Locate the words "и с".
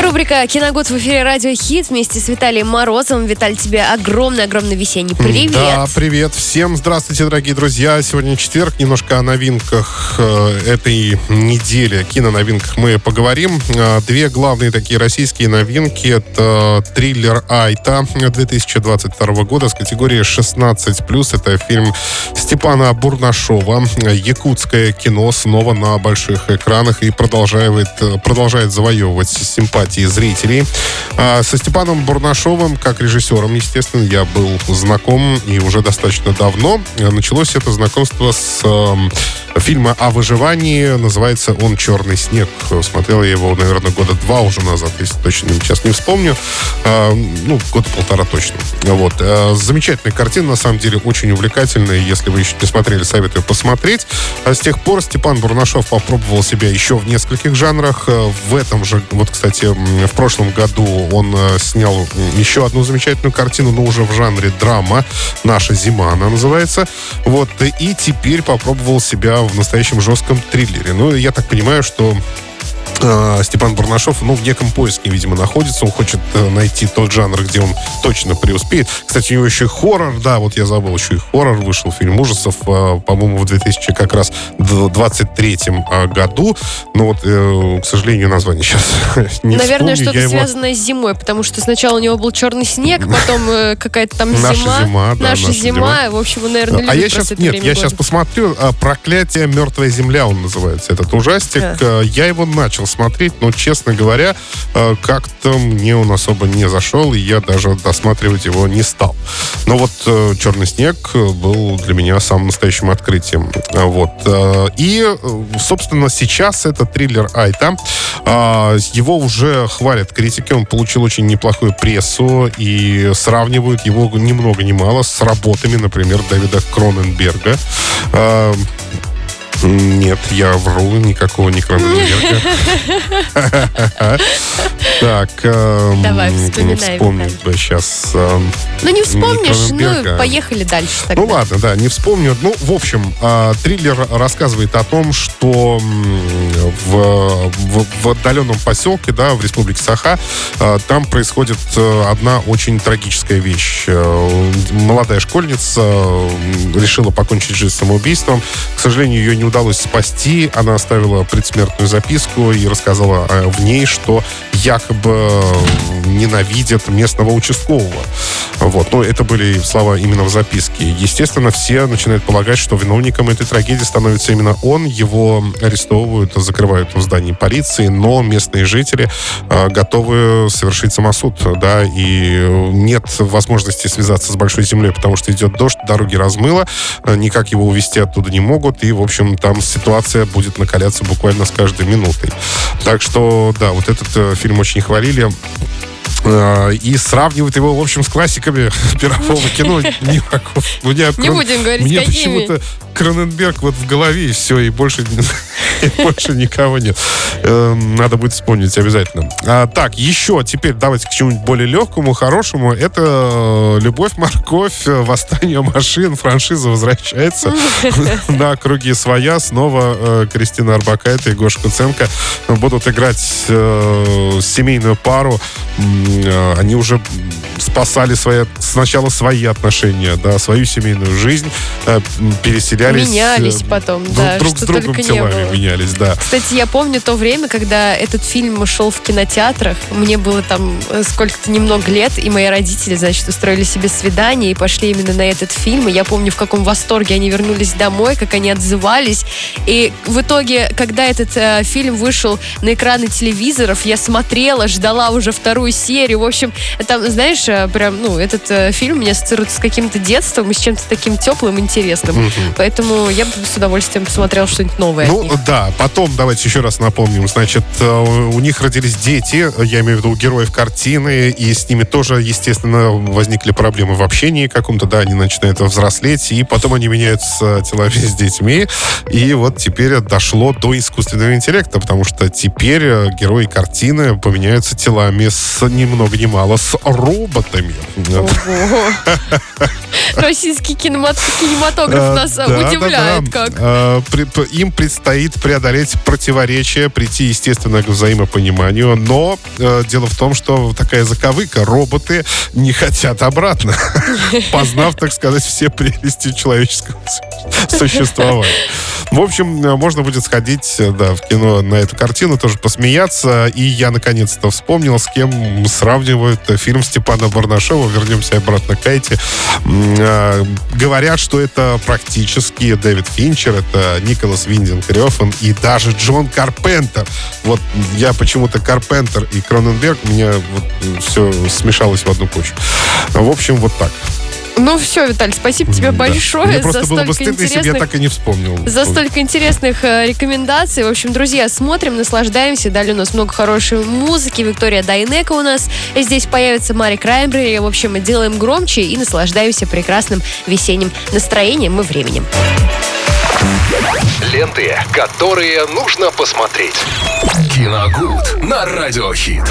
260.50-260.58, 271.30-271.68